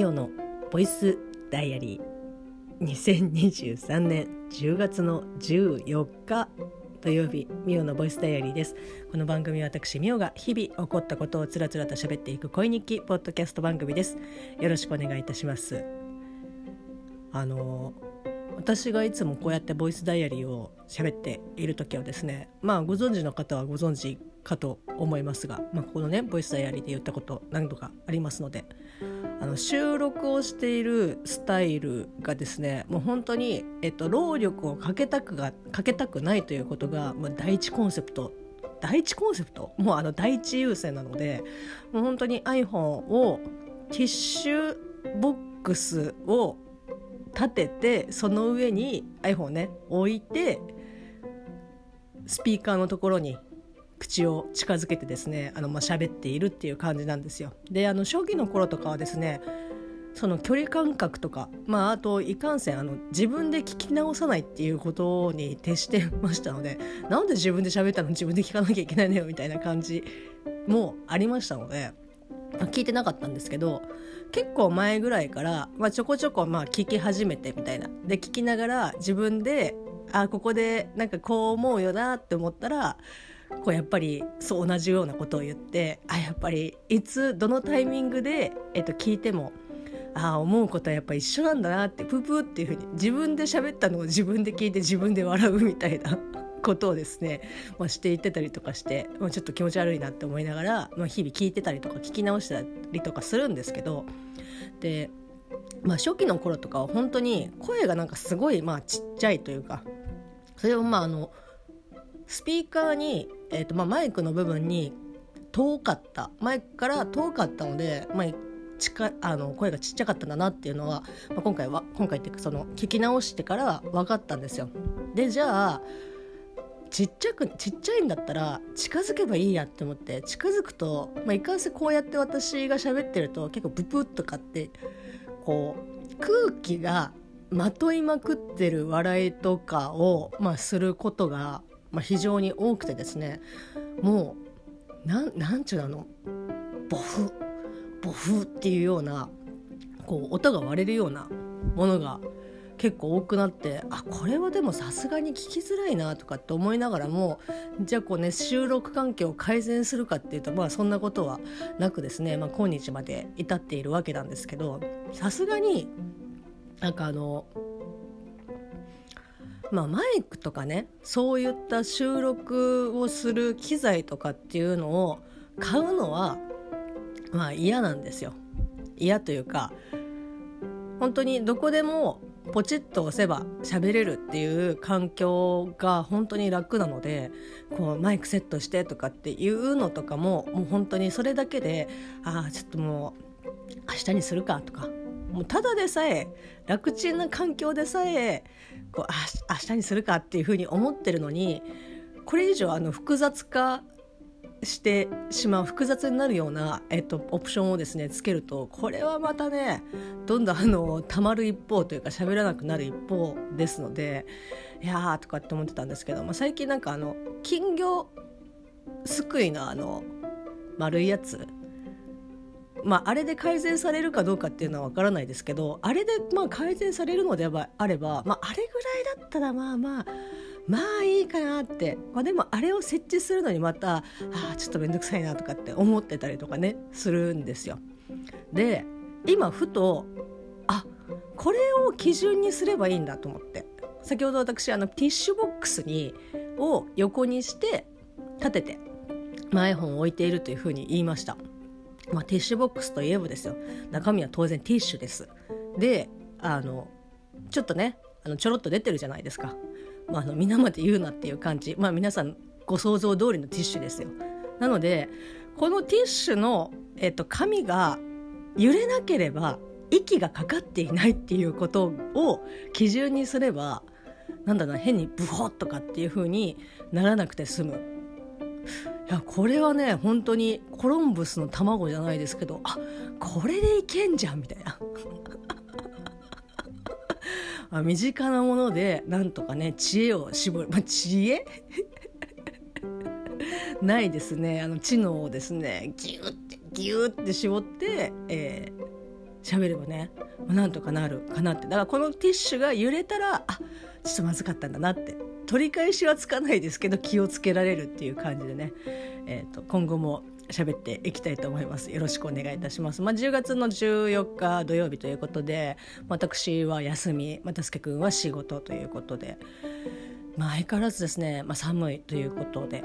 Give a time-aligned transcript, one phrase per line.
[0.00, 0.30] ミオの
[0.70, 1.18] ボイス
[1.50, 2.86] ダイアリー。
[2.86, 6.48] 2023年10月の14日
[7.02, 8.74] 土曜日ミオのボイスダイアリーです。
[9.12, 14.16] この番組は私ミオが日々起こったことをつらつらと喋っていく恋日記ポッドキャスト番組です。
[14.58, 15.84] よろしくお願いいたします。
[17.32, 17.92] あの
[18.56, 28.64] 私がいつもこうやってボイスダイアリーを喋っている時はですねまあご存知の方はご存知かと思いますが、まあ、このねボイスダイアリーで言ったこと何度かありますので
[29.40, 38.32] あの収録をしているスタイルがですねもう本当に、えっと、労力をかけたくがかけたくないということが、まあ、第一コンセプト。
[38.82, 39.74] 第一コンセプト？
[39.76, 41.44] もうあの第一優先なので
[41.92, 43.40] もう本当に iPhone を
[43.90, 44.76] ティッシュ
[45.20, 46.56] ボックスを
[47.34, 50.58] 立ててその上に iPhone をね置いて
[52.26, 53.36] スピーカーのところに
[54.00, 57.52] 口を近づけてですねあの、まあ、喋っているっていう感じなんですよ。
[57.70, 59.40] であの初期の頃とかはですね
[60.14, 68.08] その距離感覚とか、まあ、あといかんせんあの自分で聞き直さないっていうことに徹してましたのでなんで自分で喋ったの？
[68.08, 69.14] 自分で聞かなきゃいけないの？
[69.14, 70.02] よみたいな感じ
[70.66, 71.92] もありましたので、
[72.72, 73.82] 聞いてなかったんですけど
[74.32, 77.88] 結構前ぐらいから、まあ、ちょこちょこまあ聞き始めてみたいな。
[78.06, 79.76] で聞きながら自分で
[80.10, 82.96] あここでなんかこう思うよなって思ったら
[83.64, 89.52] こうやっぱりそう同じようなことを言ってあやっぱりいつどのタイミングで、えっと、聞いても
[90.14, 96.18] あ思うことはやっぱ一緒なんだなってプープーっていうふうに自分で喋ったのを自分で聞いて自分で笑うみたいな
[96.62, 97.40] ことをですね、
[97.78, 102.62] まあ、していってたりとかして、まあ、ちょっと気持ち悪いなって思いながら、まあ、日々聞いてたりとか聞き直した
[102.92, 104.04] りとかするんですけど
[104.80, 105.10] で、
[105.82, 109.82] まあ、初期の頃とかは本当に声がなんかすごいまあちっちゃいというか
[110.56, 111.30] それをまああの
[112.30, 114.92] スピーカーに、えーとまあ、マイクの部分に
[115.50, 118.26] 遠かったマイクから遠かったので、まあ、
[118.78, 124.68] 近あの声がちっちゃかったんだなっていうのは、まあ、今回は今回っていうかその聞き直してから分かったんですよ。
[125.16, 125.82] でじゃあ
[126.90, 134.70] ちっちゃくちっちゃいんだったら近づけばいいやって思って近づくと、まあ、いかんせこうやって私が喋ってると結構ブプッとかって
[135.44, 135.74] こ
[136.12, 137.10] う空気が
[137.50, 143.40] まといまくってる笑いとかを、まあ、することがまあ、非常に多くてですね
[144.02, 144.36] も
[145.04, 146.06] うなんなんちゅうの
[146.88, 147.32] ボフ
[148.02, 149.28] ボフっていうような
[150.06, 151.28] こう音が割れるような
[151.74, 152.20] ものが
[152.78, 157.38] 結構多くなってあこれはでもさすがに聞きづらいなとかって思いながらも
[157.82, 161.40] じゃあこうね収録環境を改善するかっていうとまあそんなことは
[161.78, 164.80] なくですね、まあ、今日まで至っているわけなんですけど
[165.12, 165.88] さすがに
[166.80, 167.44] なんかあの
[169.70, 175.20] まあ、マイクとかねそういった収録をする機材とかっていうのを
[175.58, 176.38] 買うのは
[177.32, 178.32] まあ嫌なんですよ。
[178.96, 179.72] 嫌というか
[180.98, 182.20] 本当にどこでも
[182.52, 187.30] ポチッと押せば喋れるっていう環境が本当に楽なので
[187.76, 191.88] こうマイクセットしてとかっていうのとかももう本当にそれだけで
[192.24, 193.14] ああちょっとも
[193.44, 193.50] う
[193.88, 194.88] 明日にするかとか
[195.32, 196.28] もうただでさえ
[196.66, 198.42] 楽ちんな環境でさえ
[198.92, 199.12] こう
[199.50, 201.62] 明日にするかっていうふうに思ってるのに
[202.24, 203.82] これ以上あの複雑化
[204.62, 209.82] してしまう複雑になるような、えっと、オプションをですねつけるとこれはまたね
[210.26, 214.26] どんどんあのたまる一方というか喋らなくなる一方ですので
[214.82, 218.08] いやーとかって思ってたんですけど、まあ、最近なんかあの金魚
[219.04, 220.02] すくいのあの
[220.78, 221.46] 丸いやつ
[222.84, 230.06] まあ、あれで改善されるかどうかっていうのは分からないですけどあれでまあ改善されるのであれば、まあ、あれぐらいだったらまあまあ
[230.66, 237.78] まあいいかなって、まあ、でもあれを設置するのにまたあちょっと面倒くさいなとかって思ってたりとかねするんですよ。
[238.52, 238.84] で
[239.26, 240.06] 今ふと
[240.66, 240.84] あ
[241.36, 243.66] これを基準にすればいいんだと思って
[244.02, 246.14] 先ほど私あのティッシュボックスに
[246.58, 247.86] を横にして
[248.38, 248.78] 立てて、
[249.50, 251.36] まあ、iPhone を置いているというふうに言いました。
[252.12, 253.56] まあ、ティッシュボックスといえばですよ。
[253.90, 255.28] 中身は当然ティッシュです。
[255.78, 256.08] で
[256.38, 256.88] あの
[257.50, 259.54] ちょっとねあのちょろっと出てるじゃないですか、
[260.08, 261.76] まあ、あの皆まで言うなっていう感じ。
[261.78, 262.36] まあ皆さん
[262.66, 264.08] ご想像通りのティッシュですよ。
[264.58, 265.08] なので
[265.56, 267.98] このティッシュの、えっと、紙が
[268.56, 269.58] 揺れなければ
[269.90, 272.40] 息がかかっていないっていうことを
[272.72, 273.82] 基準にすれば
[274.44, 276.56] なんだな変にブホッとかっていう風に
[276.92, 277.80] ならなくて済む。
[279.10, 282.78] やこれはね本当にコロンブスの卵じゃないですけどあ
[283.18, 284.78] これでいけんじゃんみたいな。
[287.72, 291.44] あ身近なものでなんとかね知恵を絞る、まあ、知恵？
[293.82, 294.62] ないですね。
[294.62, 298.72] あの知能をですねギュッてギュッて絞って、え
[299.42, 300.10] 喋ればね
[300.46, 301.62] なんとかなるかなって。
[301.64, 303.58] だからこのティッシュが揺れたらあ
[304.04, 305.29] ちょっとまずかったんだなって。
[305.50, 308.72] 取り返しはつかないですけど気をつけられるっていう感じでね、
[309.26, 311.90] えーと、今後も喋っていきたいと思います。
[311.90, 315.76] よろしくお願いいたします、まあ、10月の14日土曜日ということで
[316.08, 319.38] 私は休みまたすけくんは仕事ということで、
[320.36, 322.84] まあ、相変わらずですね、まあ、寒いということで。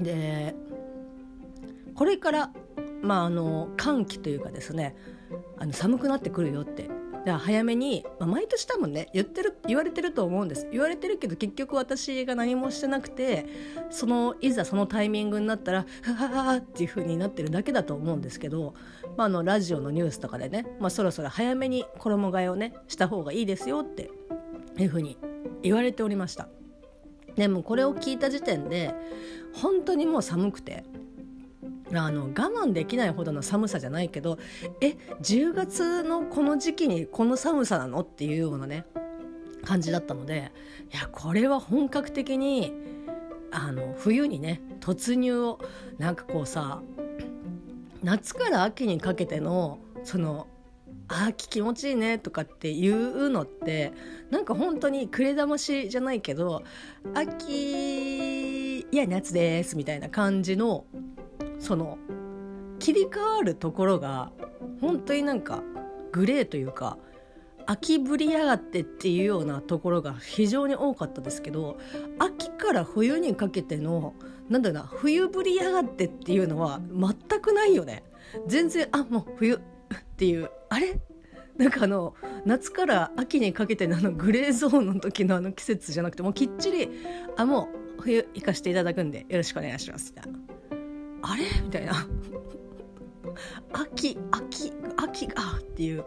[0.00, 0.56] で
[1.94, 2.50] これから
[3.02, 4.96] まあ、あの寒気というかですね
[5.58, 6.90] あの寒くなってくるよって
[7.28, 10.66] から早めに、まあ、毎年多分ね言ってる言われてると思うんです。
[10.72, 13.46] 言われてるけど結局私が何もしてなくて
[13.90, 18.74] そのいざそのタイミングになったら「ははは」っていう風になってるだけだと思うんですけど、
[19.16, 24.10] まあ、あのラジオのニュースとかでね、まあ、そろそろ早めに衣替えをねした方がいいですよって
[24.78, 25.18] いう風に
[25.62, 26.48] 言われておりました。
[27.36, 28.94] でもこれを聞いた時点で
[29.52, 30.84] 本当にもう寒くて
[31.94, 34.38] あの我慢できないほどの寒さじゃないけど
[34.80, 38.84] え10月のこの時期にこの寒さなのっていうようなね
[39.64, 40.52] 感じだったので
[40.92, 42.72] いやこれは本格的に
[43.50, 45.58] あの冬にね突入を
[45.98, 46.82] なんかこうさ
[48.02, 50.46] 夏から秋にかけてのその
[51.08, 53.92] 秋気持ちいいねとかっていうのって
[54.30, 56.62] なんか本当にくれだましじゃないけど
[57.14, 60.84] 秋いや夏ですみたいな感じの
[61.58, 61.98] その
[62.78, 64.30] 切り替わるところが
[64.80, 65.62] 本当になんか
[66.12, 66.96] グレーというか
[67.66, 71.76] 秋ぶりやがってっていうようなところが非常に多かったですけど
[72.18, 74.14] 秋から冬にかけての
[74.48, 78.04] なんだろうな冬ぶりやがってっていうのは全くないよね。
[78.46, 79.60] 全然あもう冬っ
[80.16, 80.98] ていうあれ？
[81.58, 82.14] なんかあの
[82.46, 86.88] 夏から秋にかけてのあのグレーゾーンの時のあの季節じゃなくてもうきっちり
[87.36, 87.68] あも
[87.98, 90.14] う冬行かせていただくんでよろしくお願いします。
[91.22, 91.44] あれ？
[91.62, 91.94] みたいな。
[93.72, 96.04] 秋秋秋がっていう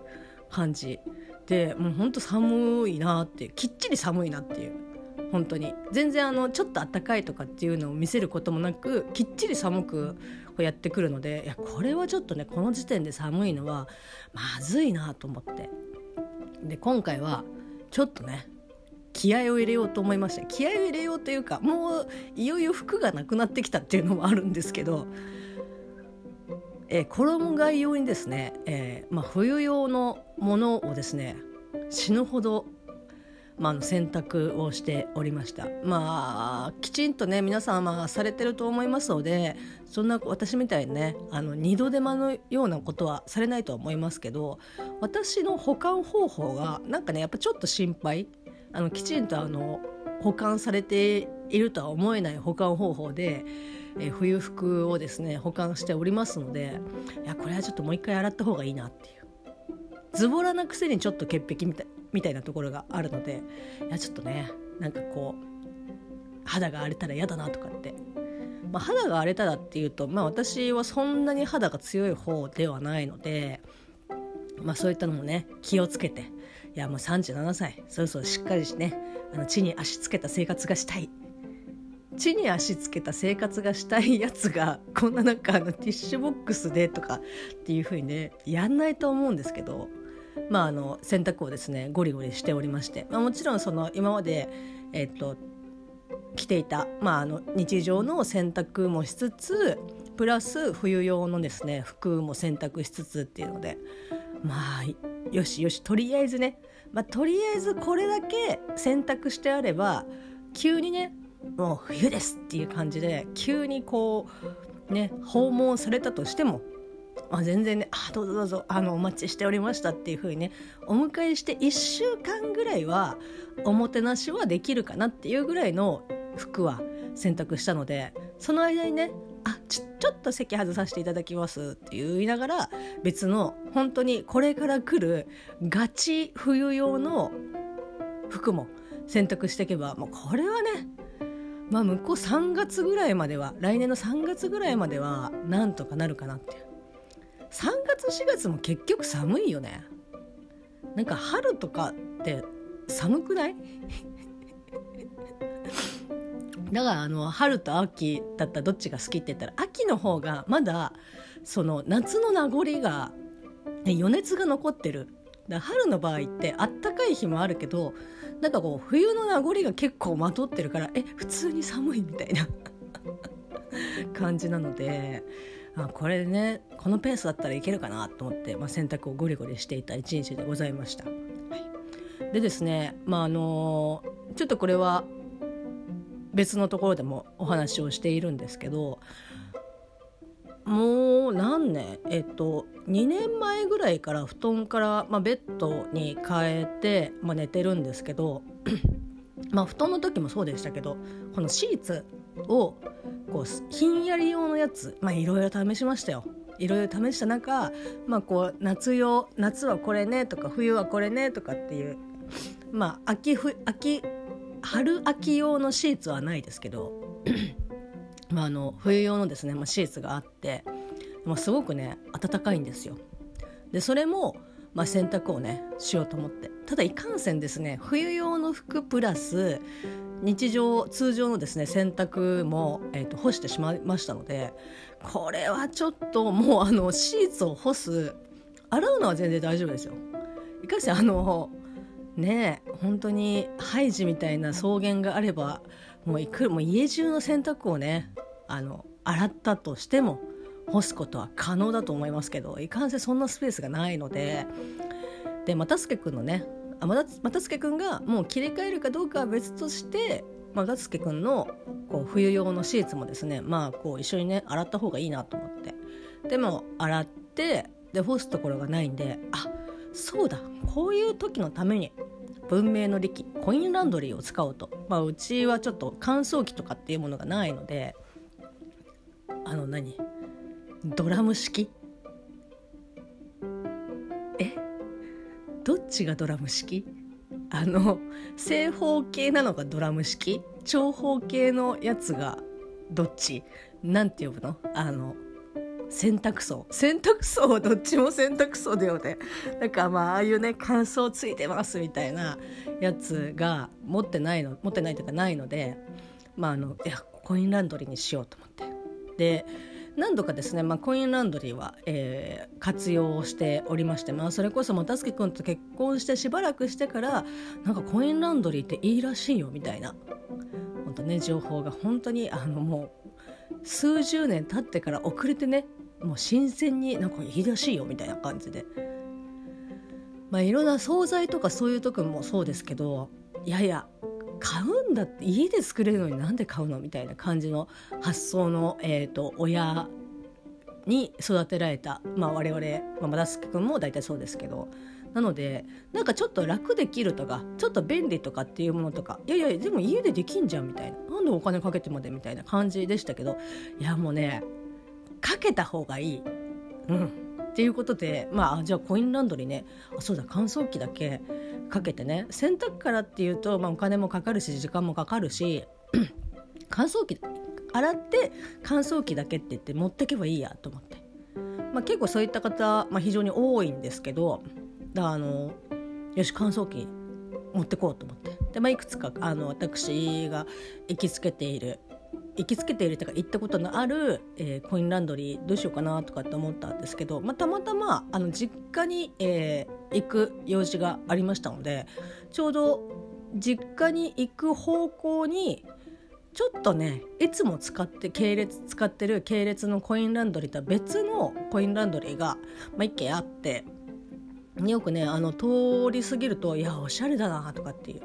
[0.49, 0.99] 感じ。
[1.47, 4.73] でもうほんと寒いなってきっちり寒いなっていう。
[5.31, 5.73] 本当に。
[5.91, 10.17] 全然あのちょっと暖かいとかっていうのを見せることもなくきっちり寒く
[10.57, 13.87] やってくるのでいやこれはちょっとねこの時点で寒いのは
[14.33, 15.69] まずいなと思って。
[16.63, 17.43] で今回は
[17.89, 18.47] ちょっとね
[19.13, 20.45] 気合を入れようと思いました。
[20.45, 25.07] 気合を入れようというかもういよいよ服がなくなってきたっていうのもあるんですけど、
[26.87, 31.35] えー、衣替え用にですね、えーまあ、冬用のものをですね
[31.89, 32.65] 死ぬほど
[33.61, 35.67] まあ、の選択をしておりました。
[35.83, 39.55] まあきちんとね皆さんはされてると思いますので
[39.85, 44.57] そんな私みたいにねあの二度手間のようなことはされないと思いますけど
[44.99, 48.27] 私の保管方法がなんかねやっぱちょっと心配
[48.73, 49.81] あのきちんとあの
[50.21, 53.43] 保管されているとは思えない保管方法で、
[53.99, 56.79] えー、冬服をですね保管しておりますので
[57.23, 59.21] いやこれはちょっともう一回洗った方がいいなっていう。
[60.13, 63.41] ズボラなくせにちょっと潔癖みたいみたいなところがあるので
[63.87, 65.51] いやちょっとねなんかこう
[66.43, 67.93] 肌が荒れたら嫌だなとかって、
[68.71, 73.61] まあ、肌が荒れたらっていうと、まあ、私はそんなに肌が強い方ではないので、
[74.61, 76.25] まあ、そういったのもね気をつけて
[76.75, 78.93] いやもう37歳そろそろしっかりしね。
[79.33, 81.09] あの地に足つけた生活がしたい。
[82.15, 87.19] 地に足つけた生活がしたいやつが こんななんかあのティッシュボックスでとかっ
[87.65, 89.89] ていう風にねやんないと思うんですけど。
[90.49, 94.47] まああの洗濯をですねゴリゴリしておりまして、まあ、もちろんその今まで
[94.93, 95.35] えっと
[96.37, 99.77] 着ていた、まあ、あの日常の洗濯もしつつ
[100.15, 103.77] プラス冬用のですね服も洗濯しつつっていうので。
[104.43, 106.59] まあよしよしとりあえずね、
[106.91, 110.05] まあ、とりあえずこれだけ選択してあれば
[110.53, 111.13] 急にね
[111.57, 114.27] もう冬ですっていう感じで急にこ
[114.89, 116.61] うね訪問されたとしても
[117.29, 120.51] あ全然ね「あどうぞどうぞあのお待ちしておりました」っていう風にね
[120.87, 123.17] お迎えして1週間ぐらいは
[123.63, 126.03] おもてなしはできるかなっていうぐらいの
[126.35, 126.81] 服は
[127.15, 129.11] 選択したのでその間にね
[129.43, 132.69] あちちょっと席外させていただきますって言いながら
[133.03, 135.27] 別の本当にこれから来る
[135.67, 137.31] ガチ冬用の
[138.29, 138.67] 服も
[139.07, 140.87] 選択していけばもうこれはね
[141.69, 146.65] まあ向こう3月ぐらいまでは来年の3月ぐらいまではなんとかなるかなっていう。
[147.51, 149.83] 3月4月も結局寒いよね。
[150.95, 152.43] なんか春とかって
[152.87, 153.55] 寒くない？
[156.71, 160.93] だからあの春と秋だったらどっちが好きって言ったら秋の方がまだ
[161.43, 163.11] その夏の名残が
[163.85, 165.09] 余熱が残ってる
[165.47, 167.93] だ春の場合ってあったかい日もあるけど
[168.41, 172.47] なんかこう冬の名残が結構まとってるからえ普通に寒いみたいな
[174.13, 175.23] 感じなので
[175.75, 181.05] あこれねこのペースだったらいけるかなと思って、まあ、洗濯をゴリゴリしていた一日でございました。
[181.05, 184.03] はい、でですねまああの
[184.35, 185.03] ちょっとこれは
[186.33, 188.99] 別のところでもお話をしているんですけど
[190.65, 191.99] もう何年？
[192.09, 198.43] えっと2年前ぐらいから布団から、まあ、ベッドに変えて、まあ、寝てるんですけど
[199.51, 200.97] まあ布団の時もそうでしたけど
[201.33, 202.05] このシーツ
[202.47, 202.75] を
[203.31, 206.23] こうひんやり用のやつまあいろいろ試しましたよ。
[206.59, 207.71] いろいろ試した中、
[208.05, 211.97] まあ、こう夏用夏はこれねとか冬はこれねとかっていう
[212.71, 213.35] まあ秋
[213.65, 214.03] 秋
[214.61, 216.91] 春秋用のシーツはないですけど
[218.31, 220.63] まあ、あの冬用のですね、まあ、シーツがあって、
[221.25, 222.95] まあ、すごくね暖かいんですよ。
[223.71, 224.37] でそれも、
[224.73, 229.59] まあ、洗濯をねしようと思ってただいかんせんですね冬用の服プラス
[230.21, 234.53] 日常通常のですね洗濯も、えーと、干してしまいましたので
[235.03, 238.15] これはちょっともうあのシーツを干す
[238.69, 239.93] 洗うのは全然大丈夫ですよ。
[240.63, 241.49] いかんせんあの
[242.17, 245.61] ね本当にハイジみたいな草原があれば
[246.05, 248.11] もういくもう家中の洗濯をね
[248.47, 250.19] あの洗ったとしても
[250.67, 254.45] 干すことは可能だと思いますけどいかんせんそんなスペースがないので。
[255.45, 256.45] で又助君のね
[256.79, 261.47] 又助君がもう切り替えるかどうかは別として又助君の
[261.89, 265.73] こう冬用のシーツもですねまあこう一緒にね洗った方がいいなと思って。
[266.27, 269.60] でも洗ってで干すところがないんであっ
[269.93, 270.39] そうだ
[270.73, 271.91] こういう時のために
[272.49, 277.95] 文明の利器コインランドリーを使おうと、まあ、うちはちょっと乾燥機とかっていうものがないので
[279.45, 279.97] あの何？
[280.83, 281.69] ドラム式？
[284.39, 284.55] え？
[285.63, 286.85] どっちがドラム式？
[287.49, 287.99] あの
[288.37, 290.41] 正方形なのがドラム式？
[290.63, 292.37] 長方形のやつが
[292.91, 293.43] どっち？
[293.83, 294.57] なんて呼ぶの？
[294.73, 295.15] あの
[295.91, 296.65] 洗濯槽。
[296.71, 299.17] 洗濯槽どっちも洗濯槽だよね。
[299.59, 302.37] なんかまあああいうね乾燥ついてますみたいな
[302.79, 305.77] やつが持ってないの持ってないというかないので
[306.37, 308.63] まああのいやコインランドリーにしようと思って。
[309.17, 309.45] で
[309.97, 317.25] 何度かですね、まあ、コインランドリーは、えー、活用しておりまして、まあ、それこそ又助君と結婚してしばらくしてから
[317.65, 319.93] なんかコインランドリーっていいらしいよみたいな
[320.85, 322.93] 本当ね情報が本当にあのも
[323.51, 325.65] う数十年経ってから遅れてね
[326.03, 328.65] もう新鮮になんかいいらしいよみたいな感じで。
[330.29, 333.09] まあいろんな惣菜とかそういう時もそうですけど
[333.43, 333.85] いやいや
[334.39, 337.67] 買うんだって家で作れるのになんで買うのみたいな感じの
[338.01, 339.87] 発想の、えーと、親
[340.87, 342.61] に育てられた、まあ、我々、
[342.99, 344.67] まあ、マダスケ君も大体そうですけど。
[345.13, 350.97] なのでなんかちょっと楽できるとかちょっと便利とかっていうものとかいやいやでも家でできんじゃんみたいな。
[351.15, 353.37] なんでお金かけてまでみたいな感じでしたけど
[353.77, 354.41] いやもうね
[355.21, 356.23] かけた方がいい。
[356.89, 357.05] うん。
[357.51, 359.65] っていうことでまあじゃあコインランドリーね。
[359.97, 361.21] あそうだ乾燥機だけ
[361.69, 362.27] かけてね。
[362.29, 365.65] 洗濯からっていうと、まあ、お金もかかるし時間もかかるし
[366.69, 367.19] 乾燥機
[367.73, 368.31] 洗って
[368.63, 370.97] 乾燥機だけって言って持ってけばいいやと思って、
[371.73, 374.43] まあ、結構そういった方、まあ、非常に多いんですけど
[374.93, 375.53] だあの
[376.15, 376.87] よし乾燥機
[377.53, 378.37] 持ってこうと思って。
[378.53, 380.45] で、まあ、いくつかあの私が
[380.87, 381.79] 行きつけている
[382.37, 391.87] 行きつけているとか行ったことのある、えー、コインランドリーどうしようかなとかって思ったんですけど、まあ、たまたまあの実家に、えー、行く用事がありましたので
[392.31, 392.81] ちょうど
[393.35, 395.65] 実家に行く方向に
[396.33, 402.37] ちょっとねいつも使って系列使ってる系列のコインランドリーとは別のコインランドリーが、
[402.77, 403.65] まあ、1軒あって
[404.57, 408.01] よくねあの通り過ぎるといやおしゃれだなとかっていう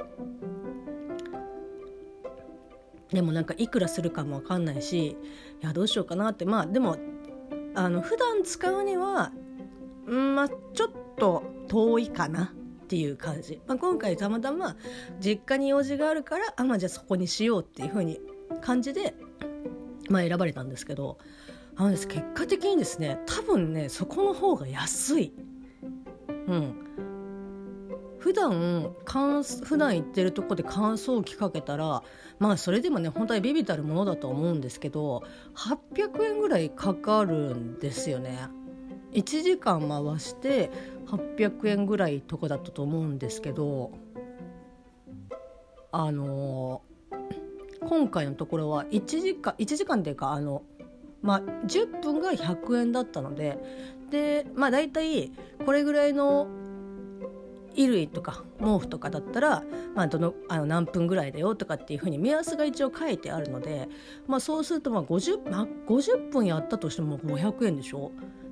[3.10, 5.16] でもなんかいくらするかも分かんないしい
[5.60, 6.44] やどうしようかなって。
[6.44, 6.96] まあでも
[7.74, 9.32] あの普段使うには、
[10.08, 14.76] んまあ、ちょっと遠いかなっていう感じ、まあ、今回たまたま
[15.20, 18.20] 実家に用事があるからあ、まあ、じゃあそこにしようっていう風に
[18.62, 19.14] 感じで、
[20.08, 21.18] まあ、選ばれたんですけど
[21.76, 25.34] あのです結果的にですね多分ねそこの方が安い。
[26.48, 26.86] うん。
[28.26, 32.02] 普段乾普段行ってるとこで乾燥機かけたら
[32.40, 35.22] まあそれでもね本当にビビたるものだと思うんですけど
[35.54, 38.48] 800円ぐらいかかるんですよね。
[39.12, 40.72] 1時間回して
[41.06, 43.92] 800円ぐらいとかだったと思うんですけど
[45.92, 50.64] あのー、今回のところは1時間1時間っていうかあの
[51.22, 53.56] まあ10分が100円だったので
[54.10, 55.30] でまあ大体
[55.64, 56.48] これぐらいの
[57.76, 59.62] 衣類とか毛布とかだったら、
[59.94, 63.88] まあ、どのあの何分ぐらいだよとかっていうふうに目安が一応書いてあるので、
[64.26, 68.10] まあ、そうするとまあ 50,、まあ、50分やったとしても500円でしょ？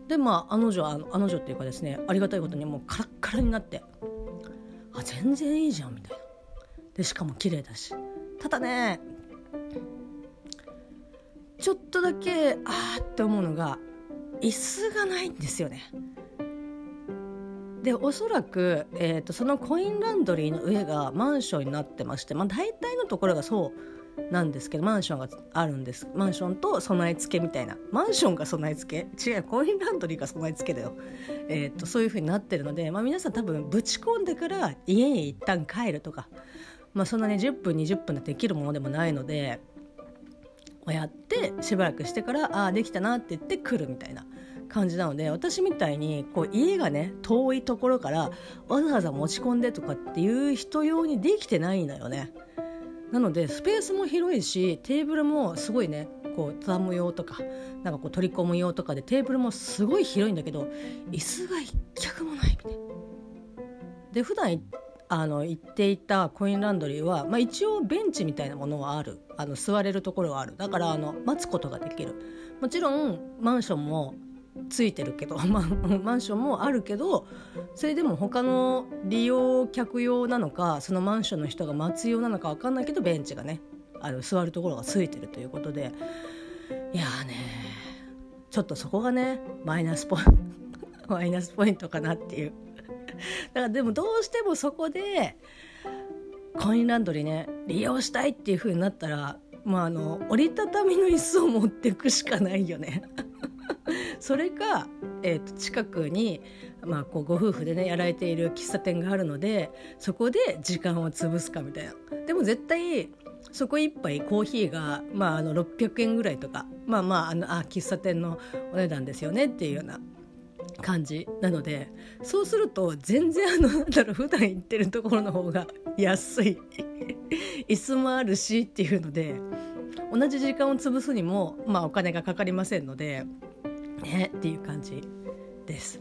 [0.08, 3.82] でまああの女あのあの女っていうかですねありがたいことにもうカラッカラになって
[4.92, 6.24] あ全然いいじゃんみたいな。
[6.94, 7.94] でしかも綺麗だし。
[8.38, 9.00] ただね
[11.58, 13.78] ちょっとだけあーって思うのが
[14.42, 15.90] 椅子がないんですよね。
[17.84, 23.72] でおそらく、えーと、そのコインランドリーの上がマンションになってまして、まあ、大体のところがそ
[24.18, 26.08] うなんですけどマンションがあるんです。
[26.14, 27.76] マンションと備え付けみたいな。
[27.92, 29.30] マンションが備え付け？
[29.30, 30.94] 違うコインランドリーが備え付けだよ、
[31.48, 36.28] えーと、そういう風になってるので、まあ、皆さん多分ぶち込んでから家に一旦帰るとか、
[36.94, 39.60] まあ、そんなに10分20分でできるものでもないので
[40.86, 44.24] やってしばらくしてからああできたなって言って来るみたいな。
[44.68, 48.30] 感じなので私みたいにこう家がね遠いところから
[48.68, 52.32] わざわざ持ち込んでとかっていう人用にできてないのよね。
[53.12, 57.38] なのでスペースも広いしテーブルもすごいねこう畳む用とか
[57.84, 60.68] なんかこう取り込む用とかでテーブルもすごい広いんだけど
[61.12, 62.72] 椅子が一脚もないみたい。
[64.12, 64.60] で普段
[65.08, 72.14] あの行っていたコインランドリーは、まあ、一応ベンチみたいなものはあるあの座れるところはあるだからあの待つことができる
[72.60, 74.14] もちろんマンションも
[74.70, 77.26] ついてるけど、 マンションもあるけど
[77.74, 83.60] それでも他の利用客用なのかそのマンションの人が待つ用なのか分かんないけどベンチがね
[84.00, 85.92] あの座るところがついてるということで。
[86.92, 87.34] いやーね
[88.50, 90.32] ちょっとそこがねマイナスポイント
[91.12, 92.52] マイナスポイントかなっていう。
[93.52, 95.36] だからでもどうしてもそこで
[96.56, 103.02] コインランドリーね利用したいっていう風になったらまああの折りたたみの椅子を持っていくしかないよね。
[104.20, 104.88] それか、
[105.22, 106.40] えー、と近くに、
[106.82, 111.94] まあ、こうご夫婦でねやられている喫茶店があるのでそこで時間を潰すかみたいな。
[112.26, 113.10] でも絶対
[113.52, 118.38] そこ一杯コーヒーが、まあ、あの600円ぐらいとかまあまああのあ喫茶店の
[118.72, 120.00] お値段ですよねっていうような。
[120.80, 121.88] 感じなので
[122.22, 126.58] そうすると全然あのなんだろう普段行ってるところの方が安い。
[127.68, 129.36] 椅子もあるしっていうので
[130.12, 133.24] 同じ時間を潰すにも、まあ、お金がかかりませんので
[134.04, 135.02] ねっていう感じ
[135.66, 136.00] です。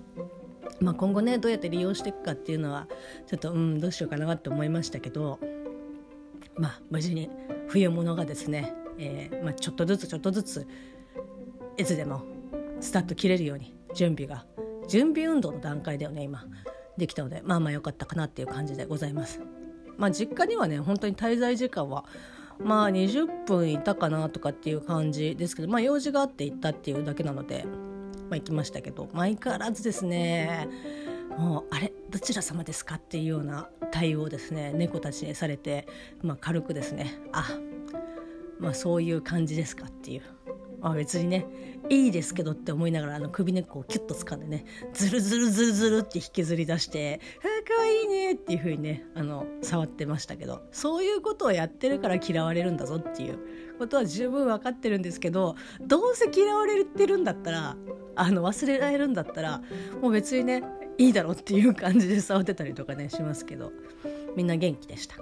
[0.80, 2.88] まあ、今後ねどうやって利用していくかっていうのは
[3.28, 5.40] ちょっとうんどうしようかなって思いましたけど
[6.58, 7.30] まあ無事に
[7.68, 10.68] 冬物がですね、えーまあ、ちょっとずつちょっとずつ
[11.78, 12.24] いつでも
[12.80, 14.46] スタッと切れるように準備が
[14.88, 16.46] 準備運動の段階ではね今
[16.98, 19.42] できたのでまあまあ良かったかなっていう感じでございます。
[19.98, 22.06] まあ、実家にはね本当に滞在時間は
[22.60, 27.66] まあ20分いたかなとかっていう感じですけどまあ用事があって行ったっていうだけなので、
[28.34, 30.68] まあ、行きましたけど、相変わらずですね
[31.38, 35.88] もうあれどちら様ですかっていうような対応ですね猫たちにされて、
[36.24, 37.46] まあ、軽くですねあ
[38.60, 40.22] まあそういう感じですかっていう。
[40.82, 41.46] まあ、別にね
[41.90, 53.40] いいですけどって思いながらあの首根っこをキュッと掴んでねズルズルズルズルって引きずり出して「あかわいいね」っていう風にねあの触ってましたけどそういうことをやってるから嫌われるんだぞっていう
[53.78, 57.76] ことは十分分かってるんですけどどうせ嫌われてるんだったら
[58.16, 59.62] あの忘れられるんだったら
[60.02, 60.64] もう別にね
[60.98, 63.72] いいだろうっていう感じで触ってたりとかねしますけど
[64.36, 65.16] みんな元気でした。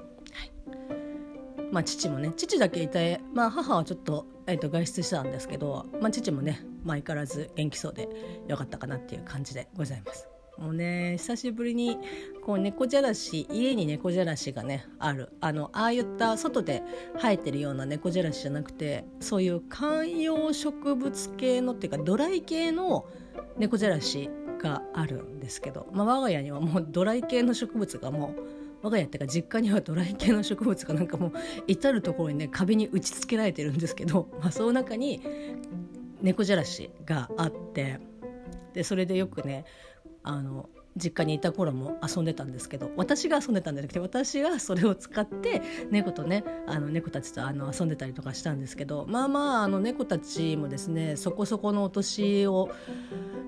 [1.72, 8.10] まあ、父もね父だけいて、まあ、母はちょっと,、えー、と外出してたんですけど、まあ、父もね、相変わらず元気そうで
[8.48, 10.31] よかったかなっていう感じでございます。
[10.58, 11.98] もうね久しぶりに
[12.46, 15.32] こう猫じゃらし家に猫じゃらしがねある。
[15.42, 16.84] あのああいった外で
[17.16, 23.06] 生えてるような猫じゃらしじゃなくてそういう観葉植物系のっていうかドライ系の
[23.58, 24.30] 猫じゃらし
[24.62, 31.34] があるんですけど、まあ、我が家にはもうドライ系の植物がもう我が家っていうか実家にはドライ系の植物がなんかもう
[31.68, 35.22] 至る所にね壁に打ち付けられてるんですけど、まあ、その中に
[36.22, 38.00] 猫じゃらしがあって
[38.74, 39.66] でそれでよくね
[40.24, 52.70] あの実家にいた頃も遊んでたんですけど私が遊んでたんじゃなくて私がそれを使って猫とねあの猫たちとあの遊んでたりとかしたんですけどまあまああの猫たちもですねそこそこのお年を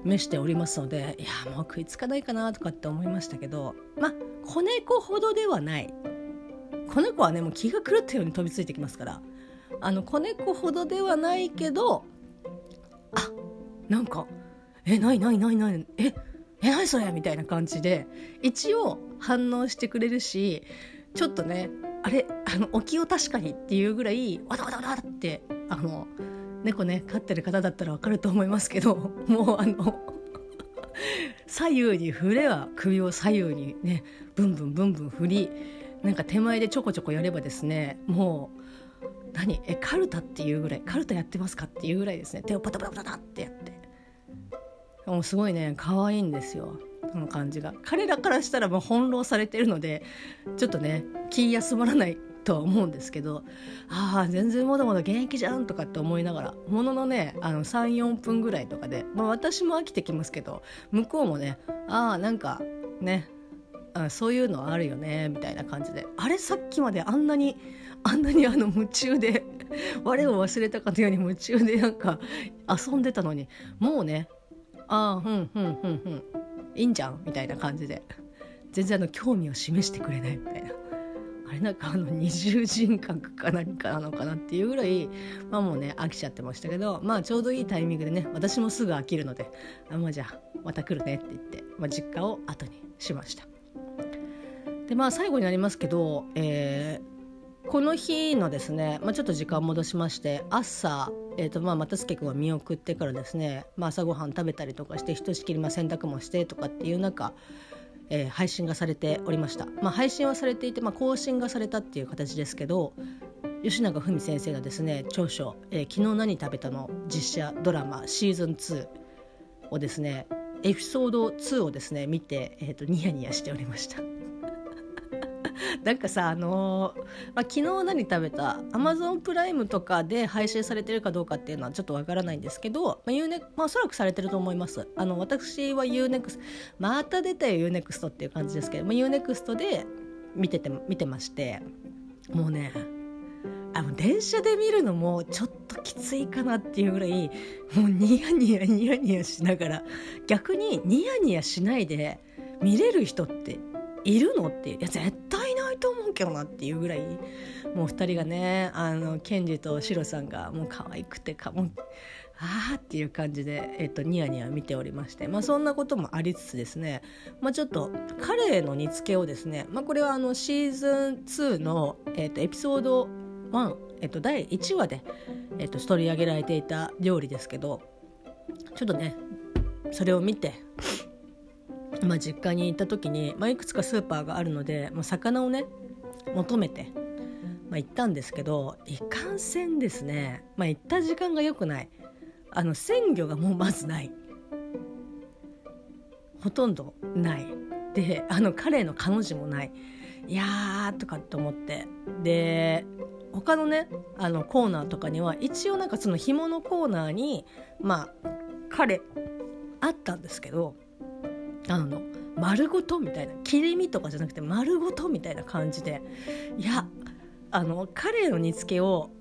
[0.06, 4.14] 召しておりますのでいやもう食いつかないかなとかって思いましたけどまあ
[4.46, 5.94] 子猫ほどではない。
[6.94, 9.22] 子猫はねもう気が狂ったように飛びついてきますから。
[9.82, 12.06] あの子猫ほどではないけど
[13.16, 13.30] あ
[13.90, 14.28] なんか
[14.86, 15.86] えないないないない。
[15.98, 16.14] えっ
[16.64, 17.12] え何それ？
[17.12, 18.08] みたいな感じで
[18.42, 20.64] 一応反応してくれるし
[21.14, 21.70] ちょっとね
[22.04, 26.08] あれあのお気を確かにっていうぐらいわたわたわたってあの
[26.64, 30.00] 猫ね飼ってる方だったらわかると思いますけどもうあの
[31.48, 34.04] 左右に振れば首を左右にね
[34.36, 35.50] ブンブンブンブン振り
[36.02, 38.62] なんか手前でちょこちょこやればですねもう
[39.34, 39.62] 何？
[39.66, 42.44] えカルタっていうぐらいカルタやってますかっていうぐらいですね。
[42.44, 43.74] 手をパタパタパタってやって。
[45.06, 46.80] もうすごいね可愛いんですよ。
[47.12, 47.74] この感じが。
[47.84, 50.04] 彼らからしたらもう翻弄されてるので
[50.58, 53.44] ちょっとね気休まらないとは思うんですけど
[53.90, 60.62] ああ全然まだまだ現役じゃんとかって思いながらもののねあの34分ぐらいとかで、まあ、私も飽きてきますけど
[60.92, 62.62] 向こうもねああなんか
[63.00, 63.30] ね
[63.94, 66.08] あそういうのあるよねみたいな感じで。
[66.18, 67.58] あれさっきまであんなに
[68.04, 69.44] あんなにあの夢中で
[70.04, 72.20] 我を忘れたかのように夢中でなんか
[72.68, 73.48] 遊んでたのに
[73.80, 74.28] もうね
[74.88, 76.24] ああふんふんふんふん。
[76.76, 77.22] いいんじゃん？
[77.26, 78.04] みたいな感じで。
[78.72, 80.72] 全然あの興味を示してくれないみたいな。
[81.50, 85.08] あれなんかあの二重人格か何かなのかなっていうぐらい
[85.52, 89.52] まあもうね飽きちゃってましたけどまあちょうどいいタイミングでね私もすぐ飽きるので
[89.92, 93.46] あまあじゃあまた来るねって言って、まあ、実家を後にしました。
[94.88, 97.13] でまあ最後になりますけど、えー、
[97.68, 107.34] この日のですね、まあ、ちょっと時間戻しまして朝、えーとまあ、又助君は見送ってからですね、まあ、朝ごはん食べたりとかしてひとしきりま洗濯もしてとかっていう中
[108.10, 112.94] えー、配信がされておりました、まあ、配信はされていて、まあ、更新がされたっていう形ですけど
[113.64, 118.88] 吉永文先生がですね長所、えー「昨日何食べたの?」実写ドラマシーズン2
[119.72, 120.28] をですね
[120.64, 124.13] エピソード2をですね見て、えーとニヤニヤしておりました。
[125.84, 127.06] なんかさあのー、ま
[127.38, 128.60] あ、昨日何食べた？
[128.72, 134.88] アマゾンプライムとかで配信されてるかどうかっていうのはちょっとわからないんですけど、まあ、U ネ、まあ、おそらくされてると思います。
[134.96, 136.40] あの私は UNEXT
[136.80, 139.86] また出たよ UNEXT っていう感じですけど、まあ、UNEXT で
[140.36, 141.62] 見てて見てまして
[142.32, 142.72] もうね
[143.76, 147.32] あの電車で見るのもちょっときついかなっていうぐらい
[147.76, 149.84] もうニヤニヤニヤニヤしながら
[150.28, 152.20] 逆にニヤニヤしないで
[152.62, 153.60] 見れる人って
[154.04, 155.43] いるのっていや絶対
[155.78, 157.02] と思うけどなっていうぐらい
[157.76, 161.72] もう2人がねあのケンジとシロさんがもう可愛くてかもう
[162.40, 167.02] あーっていう感じで、えっと、ニヤニヤ見ておりまして、まあ、そんなこともありつつですね、
[167.42, 173.08] まあ、ちょっと彼の煮付けをですね、まあ、これはあのシーズン2の、えっと、エピソード
[173.52, 175.04] 1、えっと、第1話で、
[175.60, 177.82] えっと、取り上げられていた料理ですけど
[178.76, 179.16] ちょっとね
[179.92, 180.54] それを見て
[182.04, 185.66] まあ、実家に行った時に、まあ、いくつかスーパーがあるので、まあ、魚をね
[186.36, 186.92] 求めて、
[187.70, 191.90] まあ、行ったんですけどいかんせんですね、まあ、行った時間が良くない。
[192.56, 194.12] あの鮮魚がもうまずない。
[196.42, 197.48] ほとんどない。
[197.96, 199.72] であのカレーの彼女もない。
[200.28, 201.88] いやーとかって思って。
[202.22, 202.86] で
[203.32, 207.46] 他のねあのコーナーとかには一応なんかその干物コーナーに
[207.82, 208.30] まあ
[208.70, 209.24] カレー
[209.82, 210.76] あったんですけど
[211.70, 212.02] あの
[212.36, 216.02] 丸ごとみたいな切り身とかじゃなくて丸ごとみたいな感じで
[216.58, 216.88] いや
[217.52, 219.12] あのカレーの煮付けを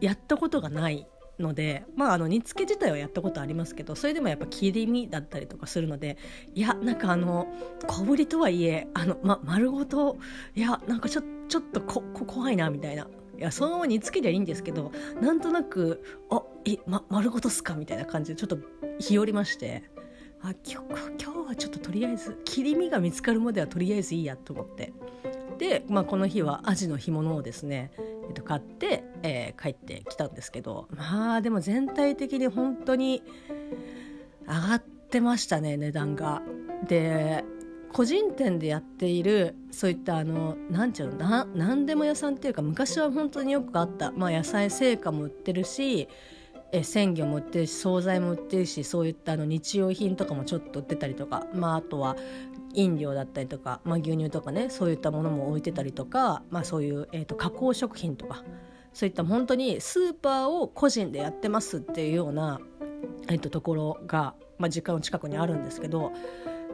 [0.00, 1.06] やったことがない
[1.38, 6.18] のでまああの煮付け自体はやったことありますけどそれでもやっぱ切り身だったりとかするので
[6.54, 7.48] いやなんかあの
[7.86, 10.18] 小ぶりとはいえあの、ま、丸ごと
[10.54, 13.06] いやなんかちょちょっとここ怖いなみたいな。
[13.38, 18.58] いやそのまま煮付けりゃいいんですけどなんとなくあえ、ま、丸ごとっすかみたいな感じでちょっと
[18.98, 19.84] 日和りまして。
[20.42, 24.92] あ今日はちょっととりあえず切り身が見つかるまではとりあえずいいやと思って
[25.58, 33.22] で、まあ、この日はアジの干物をですね、えっと、買って、えー、帰ってきたんですけどまあでも全体的に本当に
[34.46, 36.42] 上がってましたね値段が。
[36.86, 37.44] で
[37.92, 46.08] 個人店でやっているそういったあの何て言うの何でも屋さんっていうか昔は本当によくあった、まあ、野菜成果も売ってるし
[46.72, 52.16] え鮮魚も売ってるし惣菜も売ってるしそういったあの日用品とかもちょっと売ってたりとか、まあ、あとは
[52.74, 58.42] 飲料だったりとか、まあ、牛乳とかねそういったものも置いてたりとか、まあ、そういう、えーと、加工食品とか
[58.92, 62.60] そういった本当にスーパーを個人でやってますっていうような、
[63.28, 66.12] えーと、ところが、まあ、実家の近くにあるんですけど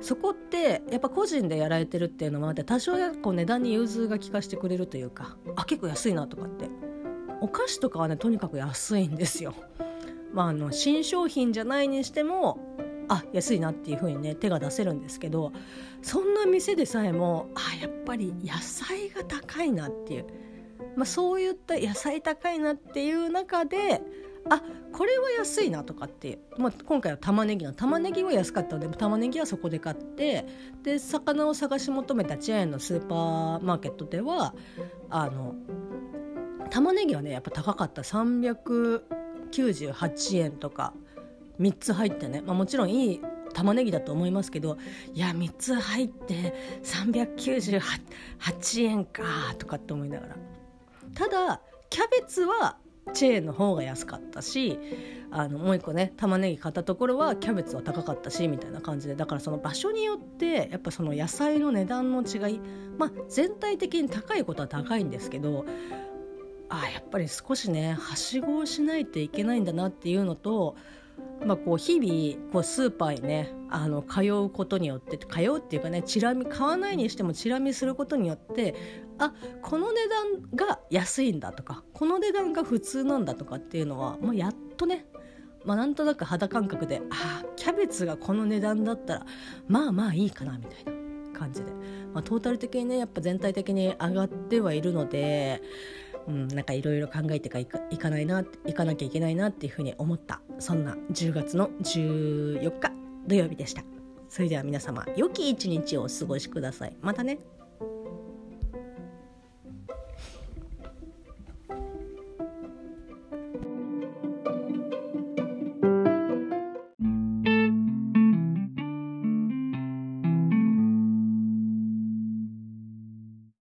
[0.01, 6.69] そこってやっぱ個人でやられてるっていうのもあって多少こう値段に融通が利かしてくれるというかあ結構安いなとかって
[7.41, 9.55] お菓子とかはねとにかく安いんですよ。
[10.35, 12.59] まあ、あの新商品じゃないにしても
[13.09, 15.53] あ安いなっていう風にね手が出せるんですけど
[16.03, 20.27] そんな店でさえもあやっぱり野菜が高いなっていう、
[20.97, 24.03] まあ、そういった野菜高いなっていう中で
[24.51, 30.45] あこれは安いなとかっていう、まあ、今回は玉ねぎの玉ねぎは安かったので玉ねぎはそこで買って
[30.83, 34.55] で魚を探し求めたチェーンのスーパーマーケットでは
[35.09, 35.55] あの
[36.71, 38.03] 玉ねぎはねやっぱ高かった。
[38.03, 39.24] 300
[39.63, 40.93] 98円とか
[41.61, 43.21] 3つ入ってね、まあ、もちろんいい
[43.53, 44.77] 玉ねぎだと思いますけど
[45.15, 49.23] いや3つ入って398円か
[49.59, 50.37] とかって思いながら。
[51.15, 52.77] ただキャベツは
[53.13, 54.81] チェーンの方が安かったし
[55.31, 59.15] あのもう一個ね玉ねぎ買ったところはキャベツは高かったしみたいな感じで。
[59.15, 62.61] だからその場所によってやっぱその野菜の値段の違い
[62.99, 65.65] まあ全体的に高いことは高いんですけど
[66.69, 70.77] あやっぱり少しねはしごをしないといけないんだなっていうのと
[71.45, 78.75] まあ、こう日々こうスーパーにねあの通うことによって通うっていうかねチラ見買わないにしてもチラ見することによって
[79.19, 85.07] あこの値段が安いんだとかこの値段が普通なんだとかっていうのは、まあ、やっとね、
[85.65, 89.27] まあ、なんとなく肌感覚であキャベツがこの値段だったら
[89.69, 91.73] まあまあいいかなみたいな感じで、
[92.13, 95.63] まあ、トータル的にねやっぱ全体的に上がってはいるので
[96.27, 100.41] うん、なんかいろいろ考えていかいかないないかなきゃいけないなっていうふうに思った。
[100.59, 102.93] そんな10月の14日
[103.27, 103.83] 土曜日でした。
[104.29, 106.97] それでは皆様良き一日をお過ごしください。
[107.01, 107.39] またね。